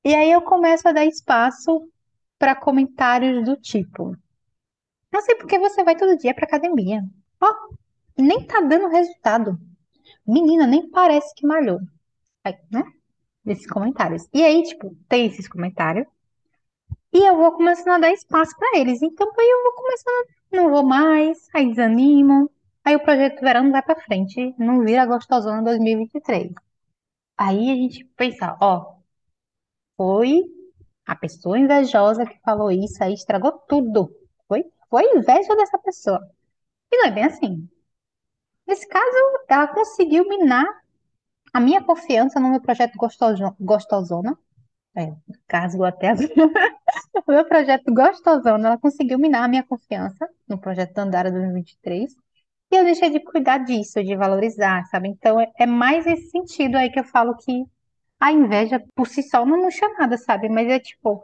E 0.04 0.14
aí 0.14 0.30
eu 0.30 0.42
começo 0.42 0.88
a 0.88 0.92
dar 0.92 1.04
espaço 1.04 1.88
para 2.38 2.54
comentários 2.54 3.44
do 3.44 3.56
tipo: 3.56 4.16
Não 5.12 5.22
sei 5.22 5.34
por 5.36 5.46
que 5.46 5.58
você 5.58 5.82
vai 5.84 5.96
todo 5.96 6.18
dia 6.18 6.34
pra 6.34 6.46
academia. 6.46 7.02
Ó, 7.40 7.48
nem 8.18 8.46
tá 8.46 8.60
dando 8.60 8.88
resultado. 8.88 9.58
menina, 10.26 10.66
nem 10.66 10.90
parece 10.90 11.34
que 11.34 11.46
malhou. 11.46 11.80
Aí, 12.44 12.56
né? 12.72 12.84
Esses 13.46 13.66
comentários. 13.68 14.28
E 14.34 14.44
aí, 14.44 14.62
tipo, 14.64 14.96
tem 15.08 15.26
esses 15.26 15.48
comentários. 15.48 16.06
E 17.12 17.18
eu 17.18 17.36
vou 17.36 17.52
começando 17.52 17.94
a 17.94 17.98
dar 17.98 18.12
espaço 18.12 18.54
para 18.56 18.78
eles. 18.78 19.02
Então, 19.02 19.28
aí 19.38 19.48
eu 19.48 19.62
vou 19.62 19.72
começando, 19.72 20.26
não 20.52 20.70
vou 20.70 20.84
mais, 20.84 21.48
aí 21.54 21.68
desanimo. 21.68 22.50
Aí 22.86 22.94
o 22.96 23.02
projeto 23.02 23.40
verão 23.40 23.64
não 23.64 23.72
vai 23.72 23.82
para 23.82 24.00
frente, 24.00 24.54
não 24.58 24.84
vira 24.84 25.04
gostosona 25.04 25.62
2023. 25.62 26.52
Aí 27.36 27.70
a 27.70 27.74
gente 27.74 28.04
pensa, 28.16 28.56
ó, 28.62 28.96
foi 29.96 30.42
a 31.04 31.16
pessoa 31.16 31.58
invejosa 31.58 32.24
que 32.24 32.38
falou 32.44 32.70
isso 32.70 33.02
aí, 33.02 33.14
estragou 33.14 33.52
tudo. 33.68 34.14
Foi, 34.48 34.64
foi 34.88 35.02
inveja 35.16 35.56
dessa 35.56 35.78
pessoa. 35.78 36.20
E 36.92 36.98
não 36.98 37.06
é 37.06 37.10
bem 37.10 37.24
assim. 37.24 37.68
Nesse 38.66 38.86
caso, 38.88 39.16
ela 39.48 39.68
conseguiu 39.68 40.28
minar 40.28 40.66
a 41.52 41.60
minha 41.60 41.82
confiança 41.82 42.38
no 42.38 42.50
meu 42.50 42.60
projeto 42.60 42.96
Gostosona. 43.60 44.38
É, 44.96 45.12
caso 45.48 45.82
até 45.84 46.12
o 46.14 46.16
meu 47.32 47.44
projeto 47.44 47.92
Gostosona, 47.92 48.68
ela 48.68 48.78
conseguiu 48.78 49.18
minar 49.18 49.44
a 49.44 49.48
minha 49.48 49.64
confiança 49.64 50.28
no 50.48 50.58
projeto 50.58 50.96
Andara 50.98 51.32
2023. 51.32 52.14
E 52.70 52.76
eu 52.76 52.84
deixei 52.84 53.10
de 53.10 53.20
cuidar 53.20 53.58
disso, 53.58 54.02
de 54.02 54.16
valorizar, 54.16 54.84
sabe? 54.86 55.08
Então 55.08 55.40
é, 55.40 55.50
é 55.58 55.66
mais 55.66 56.06
esse 56.06 56.30
sentido 56.30 56.76
aí 56.76 56.90
que 56.90 56.98
eu 57.00 57.04
falo 57.04 57.36
que 57.36 57.64
a 58.20 58.32
inveja 58.32 58.82
por 58.94 59.06
si 59.08 59.22
só 59.22 59.44
não 59.46 59.58
murcha 59.62 59.88
nada, 59.98 60.16
sabe? 60.18 60.48
Mas 60.48 60.68
é 60.68 60.80
tipo, 60.80 61.22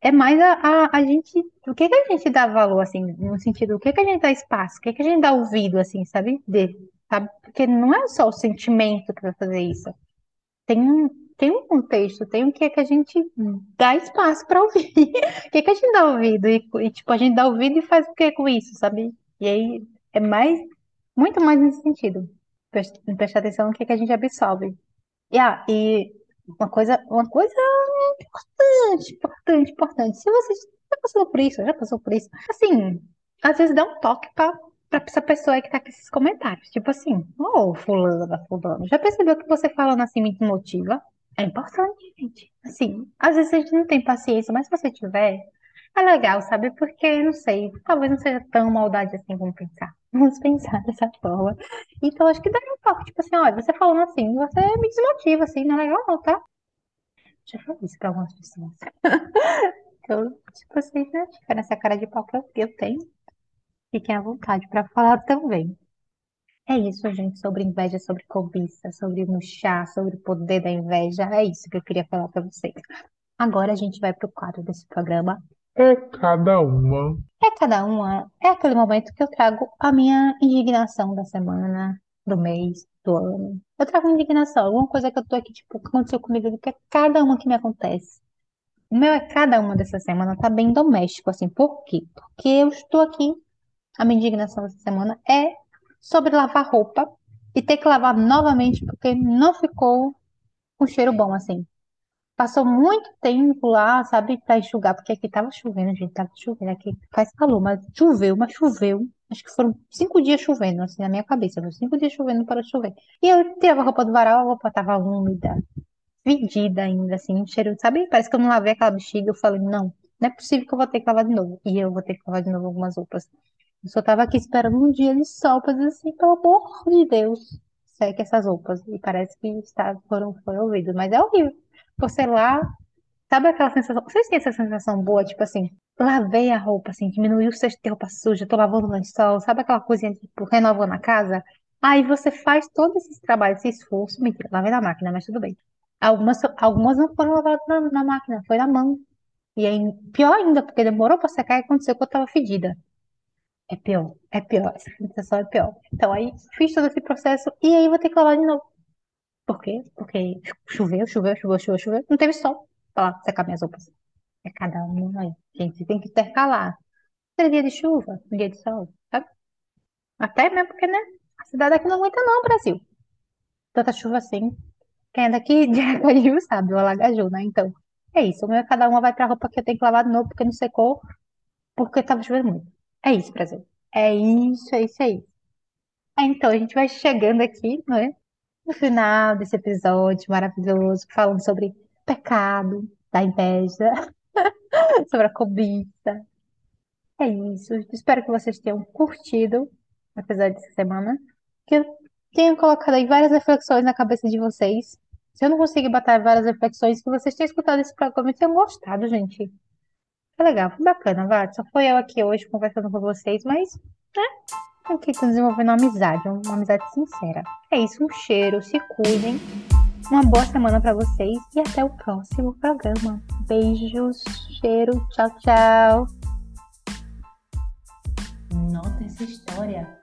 é 0.00 0.10
mais 0.12 0.38
a, 0.40 0.52
a, 0.54 0.98
a 0.98 1.04
gente, 1.04 1.38
o 1.66 1.74
que 1.74 1.88
que 1.88 1.94
a 1.94 2.04
gente 2.06 2.28
dá 2.30 2.46
valor, 2.46 2.80
assim, 2.80 3.00
no 3.18 3.38
sentido, 3.40 3.76
o 3.76 3.78
que 3.78 3.92
que 3.92 4.00
a 4.00 4.04
gente 4.04 4.20
dá 4.20 4.30
espaço, 4.32 4.78
o 4.78 4.80
que 4.80 4.92
que 4.92 5.02
a 5.02 5.04
gente 5.04 5.20
dá 5.22 5.32
ouvido, 5.32 5.78
assim, 5.78 6.04
sabe? 6.04 6.42
De, 6.46 6.76
sabe? 7.08 7.28
Porque 7.42 7.66
não 7.66 7.94
é 7.94 8.08
só 8.08 8.28
o 8.28 8.32
sentimento 8.32 9.14
que 9.14 9.22
vai 9.22 9.32
fazer 9.34 9.60
isso. 9.60 9.94
Tem 10.66 10.80
um, 10.80 11.08
tem 11.36 11.50
um 11.50 11.66
contexto, 11.68 12.26
tem 12.26 12.44
o 12.44 12.52
que 12.52 12.70
que 12.70 12.80
a 12.80 12.84
gente 12.84 13.14
dá 13.78 13.96
espaço 13.96 14.46
para 14.46 14.62
ouvir. 14.62 14.92
O 15.46 15.50
que 15.50 15.62
que 15.62 15.70
a 15.70 15.74
gente 15.74 15.92
dá 15.92 16.06
ouvido 16.06 16.48
e, 16.48 16.68
e, 16.82 16.90
tipo, 16.90 17.12
a 17.12 17.16
gente 17.16 17.34
dá 17.36 17.46
ouvido 17.46 17.78
e 17.78 17.82
faz 17.82 18.06
o 18.08 18.14
que 18.14 18.32
com 18.32 18.48
isso, 18.48 18.74
sabe? 18.78 19.14
E 19.40 19.46
aí 19.48 19.82
é 20.12 20.20
mais, 20.20 20.58
muito 21.16 21.40
mais 21.40 21.58
nesse 21.60 21.82
sentido. 21.82 22.28
Prestar 22.70 23.40
atenção 23.40 23.68
no 23.68 23.74
que 23.74 23.84
que 23.84 23.92
a 23.92 23.96
gente 23.96 24.12
absorve. 24.12 24.76
Yeah, 25.32 25.64
e 25.68 26.12
uma 26.46 26.68
coisa, 26.68 27.02
uma 27.08 27.28
coisa 27.28 27.54
importante, 28.20 29.14
importante, 29.14 29.72
importante. 29.72 30.18
Se 30.18 30.30
você 30.30 30.54
já 30.54 30.96
passou 31.00 31.26
por 31.26 31.40
isso, 31.40 31.64
já 31.64 31.74
passou 31.74 31.98
por 31.98 32.12
isso, 32.12 32.28
assim, 32.48 33.00
às 33.42 33.58
vezes 33.58 33.74
dá 33.74 33.84
um 33.84 33.98
toque 34.00 34.28
pra, 34.34 34.52
essa 34.90 35.22
pessoa 35.22 35.56
aí 35.56 35.62
que 35.62 35.70
tá 35.70 35.80
com 35.80 35.88
esses 35.88 36.10
comentários. 36.10 36.68
Tipo 36.70 36.90
assim, 36.90 37.26
ô, 37.38 37.70
oh, 37.70 37.74
fulana, 37.74 38.44
fulano, 38.48 38.86
já 38.88 38.98
percebeu 38.98 39.36
que 39.36 39.48
você 39.48 39.68
falando 39.70 40.02
assim 40.02 40.22
me 40.22 40.36
motiva? 40.40 41.02
É 41.38 41.44
importante, 41.44 42.14
gente. 42.18 42.52
Assim, 42.64 43.10
às 43.18 43.36
vezes 43.36 43.52
a 43.52 43.58
gente 43.58 43.72
não 43.72 43.86
tem 43.86 44.02
paciência, 44.02 44.52
mas 44.52 44.66
se 44.66 44.70
você 44.70 44.90
tiver, 44.90 45.40
é 45.96 46.02
legal, 46.02 46.42
sabe? 46.42 46.70
Porque, 46.72 47.22
não 47.22 47.32
sei, 47.32 47.70
talvez 47.84 48.10
não 48.10 48.18
seja 48.18 48.44
tão 48.50 48.70
maldade 48.70 49.16
assim 49.16 49.36
como 49.36 49.54
pensar. 49.54 49.92
Vamos 50.12 50.38
pensar 50.40 50.82
dessa 50.84 51.10
forma. 51.20 51.56
Então, 52.02 52.26
acho 52.26 52.42
que 52.42 52.50
dá 52.50 52.58
um 52.58 52.76
toque, 52.82 53.06
tipo 53.06 53.20
assim, 53.20 53.36
olha, 53.36 53.54
você 53.54 53.72
falando 53.72 54.02
assim, 54.02 54.34
você 54.34 54.60
me 54.78 54.88
desmotiva, 54.88 55.44
assim, 55.44 55.64
não 55.64 55.78
é 55.80 55.84
legal 55.84 56.04
não, 56.06 56.20
tá? 56.20 56.40
Já 57.44 57.58
falei 57.60 57.80
isso 57.82 57.98
pra 57.98 58.08
algumas 58.08 58.34
pessoas. 58.34 58.72
Então, 60.04 60.36
tipo 60.52 60.78
assim, 60.80 61.08
né? 61.12 61.26
Fica 61.40 61.54
nessa 61.54 61.76
cara 61.76 61.96
de 61.96 62.08
pau 62.08 62.24
que 62.26 62.36
eu, 62.36 62.50
eu 62.56 62.76
tenho. 62.76 62.98
Fiquem 63.92 64.16
à 64.16 64.20
vontade 64.20 64.68
para 64.68 64.88
falar 64.88 65.18
também. 65.24 65.78
É 66.68 66.76
isso, 66.78 67.10
gente, 67.12 67.38
sobre 67.38 67.62
inveja, 67.62 67.98
sobre 67.98 68.24
cobiça, 68.26 68.90
sobre 68.92 69.24
murchar, 69.26 69.86
sobre 69.88 70.16
o 70.16 70.20
poder 70.20 70.60
da 70.60 70.70
inveja. 70.70 71.24
É 71.32 71.44
isso 71.44 71.68
que 71.70 71.76
eu 71.76 71.82
queria 71.82 72.06
falar 72.06 72.28
para 72.28 72.42
vocês. 72.42 72.74
Agora 73.38 73.72
a 73.72 73.76
gente 73.76 74.00
vai 74.00 74.12
pro 74.12 74.30
quadro 74.30 74.62
desse 74.62 74.86
programa, 74.86 75.42
é 75.74 75.96
cada 75.96 76.60
uma. 76.60 77.18
É 77.42 77.50
cada 77.58 77.84
uma, 77.84 78.30
é 78.42 78.48
aquele 78.48 78.74
momento 78.74 79.12
que 79.14 79.22
eu 79.22 79.28
trago 79.28 79.68
a 79.78 79.92
minha 79.92 80.36
indignação 80.40 81.14
da 81.14 81.24
semana, 81.24 82.00
do 82.26 82.36
mês, 82.36 82.86
do 83.04 83.16
ano. 83.16 83.60
Eu 83.78 83.86
trago 83.86 84.08
indignação, 84.08 84.66
alguma 84.66 84.86
coisa 84.86 85.10
que 85.10 85.18
eu 85.18 85.26
tô 85.26 85.36
aqui, 85.36 85.52
tipo, 85.52 85.80
que 85.80 85.88
aconteceu 85.88 86.20
comigo, 86.20 86.56
que 86.58 86.68
é 86.70 86.74
cada 86.88 87.22
uma 87.22 87.36
que 87.36 87.48
me 87.48 87.54
acontece. 87.54 88.20
O 88.90 88.96
meu 88.96 89.12
é 89.12 89.20
cada 89.20 89.58
uma 89.60 89.74
dessa 89.74 89.98
semana, 89.98 90.36
tá 90.36 90.50
bem 90.50 90.72
doméstico, 90.72 91.30
assim. 91.30 91.48
Por 91.48 91.82
quê? 91.84 92.02
Porque 92.14 92.48
eu 92.48 92.68
estou 92.68 93.00
aqui, 93.00 93.32
a 93.98 94.04
minha 94.04 94.18
indignação 94.18 94.62
dessa 94.64 94.78
semana 94.78 95.18
é 95.28 95.54
sobre 96.00 96.34
lavar 96.34 96.68
roupa 96.70 97.08
e 97.54 97.62
ter 97.62 97.78
que 97.78 97.88
lavar 97.88 98.16
novamente 98.16 98.84
porque 98.86 99.14
não 99.14 99.54
ficou 99.54 100.14
com 100.78 100.86
cheiro 100.86 101.12
bom, 101.12 101.32
assim. 101.34 101.66
Passou 102.36 102.64
muito 102.64 103.08
tempo 103.20 103.68
lá, 103.68 104.02
sabe, 104.04 104.38
pra 104.44 104.58
enxugar, 104.58 104.94
porque 104.94 105.12
aqui 105.12 105.28
tava 105.28 105.50
chovendo, 105.52 105.94
gente, 105.94 106.12
tava 106.12 106.30
chovendo, 106.34 106.72
aqui 106.72 106.90
faz 107.14 107.30
calor, 107.32 107.60
mas 107.60 107.80
choveu, 107.96 108.36
mas 108.36 108.52
choveu. 108.52 109.06
Acho 109.30 109.44
que 109.44 109.50
foram 109.54 109.74
cinco 109.90 110.20
dias 110.20 110.40
chovendo, 110.40 110.82
assim, 110.82 111.02
na 111.02 111.08
minha 111.08 111.24
cabeça, 111.24 111.60
foram 111.60 111.70
cinco 111.70 111.96
dias 111.98 112.12
chovendo 112.12 112.44
para 112.44 112.62
chover. 112.62 112.92
E 113.22 113.28
eu 113.28 113.58
tirava 113.58 113.82
a 113.82 113.84
roupa 113.84 114.04
do 114.04 114.12
varal, 114.12 114.40
a 114.40 114.42
roupa 114.44 114.70
tava 114.70 114.96
úmida, 114.98 115.62
fedida 116.24 116.82
ainda, 116.82 117.14
assim, 117.16 117.46
cheiro, 117.46 117.74
sabe? 117.80 118.08
Parece 118.08 118.30
que 118.30 118.36
eu 118.36 118.40
não 118.40 118.48
lavei 118.48 118.72
aquela 118.72 118.92
bexiga, 118.92 119.30
eu 119.30 119.34
falei, 119.34 119.60
não, 119.60 119.94
não 120.20 120.28
é 120.28 120.30
possível 120.30 120.66
que 120.66 120.74
eu 120.74 120.78
vou 120.78 120.86
ter 120.86 121.00
que 121.00 121.06
lavar 121.06 121.24
de 121.26 121.34
novo. 121.34 121.60
E 121.64 121.78
eu 121.78 121.92
vou 121.92 122.02
ter 122.02 122.14
que 122.14 122.22
lavar 122.26 122.42
de 122.42 122.50
novo 122.50 122.66
algumas 122.66 122.96
roupas. 122.96 123.28
Eu 123.84 123.90
só 123.90 124.02
tava 124.02 124.22
aqui 124.22 124.36
esperando 124.36 124.76
um 124.76 124.90
dia 124.90 125.14
de 125.14 125.24
sol 125.26 125.60
pra 125.62 125.72
dizer 125.72 125.88
assim, 125.88 126.12
pelo 126.16 126.32
amor 126.38 126.84
de 126.86 127.08
Deus, 127.08 127.60
seque 127.98 128.22
essas 128.22 128.46
roupas. 128.46 128.80
E 128.88 128.98
parece 128.98 129.38
que 129.40 129.48
está, 129.58 129.96
foram, 130.08 130.34
foi 130.44 130.56
ouvido, 130.58 130.94
mas 130.94 131.12
é 131.12 131.20
horrível 131.20 131.52
você 131.98 132.26
lá, 132.26 132.60
sabe 133.28 133.48
aquela 133.48 133.70
sensação? 133.70 134.02
Vocês 134.04 134.28
têm 134.28 134.38
essa 134.38 134.52
sensação 134.52 135.02
boa, 135.02 135.24
tipo 135.24 135.42
assim, 135.42 135.70
lavei 135.98 136.50
a 136.50 136.58
roupa, 136.58 136.90
assim, 136.90 137.10
diminuiu 137.10 137.50
o 137.50 137.52
cesto 137.52 137.80
de 137.82 137.90
roupa 137.90 138.08
suja, 138.10 138.46
tô 138.46 138.56
lavando 138.56 138.86
o 138.88 138.90
lençol, 138.90 139.40
sabe 139.40 139.62
aquela 139.62 139.80
coisinha, 139.80 140.12
tipo, 140.14 140.44
renovando 140.44 140.92
a 140.92 140.98
casa? 140.98 141.42
Aí 141.80 142.02
você 142.04 142.30
faz 142.30 142.68
todo 142.74 142.96
esse 142.96 143.20
trabalho, 143.22 143.56
esse 143.56 143.68
esforço, 143.68 144.22
mentira, 144.22 144.48
lavei 144.52 144.70
na 144.70 144.80
máquina, 144.80 145.12
mas 145.12 145.24
tudo 145.26 145.40
bem. 145.40 145.56
Algumas, 146.00 146.38
algumas 146.58 146.96
não 146.98 147.14
foram 147.14 147.32
lavadas 147.34 147.60
na, 147.68 147.80
na 147.80 148.04
máquina, 148.04 148.42
foi 148.46 148.56
na 148.58 148.66
mão. 148.68 148.98
E 149.56 149.66
aí, 149.66 149.80
pior 150.12 150.34
ainda, 150.34 150.62
porque 150.62 150.84
demorou 150.84 151.18
pra 151.18 151.28
secar 151.28 151.58
e 151.58 151.60
aconteceu 151.62 151.96
que 151.96 152.02
eu 152.02 152.08
tava 152.08 152.26
fedida. 152.28 152.76
É 153.70 153.76
pior, 153.76 154.14
é 154.30 154.40
pior, 154.40 154.72
essa 154.76 154.90
sensação 154.98 155.38
é 155.38 155.44
pior. 155.44 155.74
Então 155.92 156.12
aí, 156.12 156.32
fiz 156.56 156.74
todo 156.74 156.86
esse 156.86 157.00
processo 157.00 157.50
e 157.62 157.74
aí 157.74 157.88
vou 157.88 157.98
ter 157.98 158.10
que 158.10 158.14
lavar 158.16 158.36
de 158.36 158.46
novo. 158.46 158.62
Por 159.46 159.60
quê? 159.60 159.84
Porque 159.94 160.40
choveu, 160.68 161.06
choveu, 161.06 161.36
choveu, 161.36 161.58
choveu, 161.58 161.78
choveu. 161.78 162.04
Não 162.08 162.16
teve 162.16 162.32
sol 162.32 162.68
lá 162.96 163.20
secar 163.24 163.44
minhas 163.44 163.60
roupas. 163.62 163.90
É 164.44 164.50
cada 164.50 164.84
um 164.84 165.18
aí. 165.18 165.32
Gente, 165.54 165.84
tem 165.84 166.00
que 166.00 166.08
intercalar. 166.08 166.76
Tem 167.36 167.50
dia 167.50 167.62
de 167.62 167.70
chuva, 167.70 168.20
um 168.30 168.36
dia 168.36 168.50
de 168.50 168.56
sol, 168.62 168.92
sabe? 169.10 169.26
Até 170.18 170.50
mesmo 170.50 170.68
porque, 170.68 170.86
né? 170.86 170.98
A 171.40 171.44
cidade 171.46 171.76
aqui 171.76 171.88
não 171.88 171.96
aguenta 171.96 172.22
não, 172.24 172.42
Brasil. 172.42 172.80
Tanta 173.72 173.92
chuva 173.92 174.18
assim. 174.18 174.56
Quem 175.12 175.26
é 175.26 175.30
daqui 175.30 175.66
de 175.72 175.80
Aracaju 175.80 176.40
sabe, 176.42 176.74
o 176.74 176.78
Alagaju, 176.78 177.30
né? 177.30 177.42
Então, 177.44 177.72
é 178.14 178.22
isso. 178.24 178.44
O 178.46 178.48
meu, 178.48 178.64
cada 178.66 178.88
uma 178.88 179.00
vai 179.00 179.14
pra 179.14 179.26
roupa 179.26 179.48
que 179.50 179.60
eu 179.60 179.64
tenho 179.64 179.78
que 179.78 179.84
lavar 179.84 180.04
de 180.04 180.10
novo 180.12 180.28
porque 180.28 180.44
não 180.44 180.52
secou, 180.52 181.00
porque 181.76 182.02
tava 182.02 182.22
chovendo 182.22 182.50
muito. 182.52 182.72
É 183.04 183.12
isso, 183.14 183.32
Brasil. 183.32 183.66
É 183.94 184.14
isso, 184.14 184.74
é 184.74 184.82
isso, 184.82 185.02
é 185.02 185.10
isso. 185.10 185.28
Então, 186.18 186.50
a 186.50 186.58
gente 186.58 186.74
vai 186.74 186.88
chegando 186.88 187.42
aqui, 187.42 187.82
não 187.86 187.96
é? 187.98 188.10
No 188.66 188.72
final 188.72 189.36
desse 189.36 189.56
episódio 189.56 190.26
maravilhoso, 190.28 191.06
falando 191.12 191.44
sobre 191.44 191.74
pecado 192.04 192.88
da 193.12 193.22
inveja, 193.22 193.90
sobre 195.10 195.26
a 195.26 195.32
cobiça. 195.32 196.26
É 197.20 197.28
isso. 197.28 197.74
Espero 197.92 198.22
que 198.22 198.30
vocês 198.30 198.58
tenham 198.58 198.82
curtido 198.84 199.70
o 200.16 200.20
episódio 200.20 200.54
dessa 200.54 200.72
semana. 200.74 201.18
Que 201.66 201.76
eu 201.76 201.84
tenha 202.32 202.56
colocado 202.56 202.94
aí 202.94 203.06
várias 203.06 203.30
reflexões 203.30 203.84
na 203.84 203.94
cabeça 203.94 204.28
de 204.28 204.38
vocês. 204.38 204.98
Se 205.34 205.44
eu 205.44 205.50
não 205.50 205.58
conseguir 205.58 205.88
botar 205.88 206.18
várias 206.18 206.46
reflexões, 206.46 207.02
que 207.02 207.10
vocês 207.10 207.34
tenham 207.34 207.46
escutado 207.46 207.80
esse 207.80 207.94
programa 207.94 208.30
e 208.30 208.34
tenham 208.34 208.54
gostado, 208.54 209.08
gente. 209.08 209.52
Foi 210.36 210.46
legal, 210.46 210.70
foi 210.70 210.84
bacana, 210.84 211.26
vai. 211.26 211.52
Só 211.52 211.62
foi 211.72 211.86
eu 211.86 211.96
aqui 211.96 212.22
hoje 212.24 212.48
conversando 212.48 212.90
com 212.90 213.00
vocês, 213.00 213.44
mas, 213.44 213.78
né? 214.16 214.22
Aqui 214.84 215.12
tô 215.12 215.26
desenvolvendo 215.26 215.68
uma 215.68 215.74
amizade, 215.74 216.28
uma 216.28 216.54
amizade 216.54 216.82
sincera. 216.92 217.44
É 217.70 217.78
isso, 217.78 218.04
um 218.04 218.08
cheiro, 218.10 218.60
se 218.60 218.80
cuidem. 218.80 219.40
Uma 220.10 220.22
boa 220.24 220.44
semana 220.44 220.80
para 220.80 220.92
vocês 220.92 221.38
e 221.54 221.60
até 221.60 221.84
o 221.84 221.90
próximo 221.90 222.52
programa. 222.54 223.22
Beijos, 223.46 224.22
cheiro, 224.60 225.06
tchau, 225.10 225.30
tchau. 225.38 226.06
Nota 228.72 229.04
essa 229.04 229.22
história. 229.22 230.01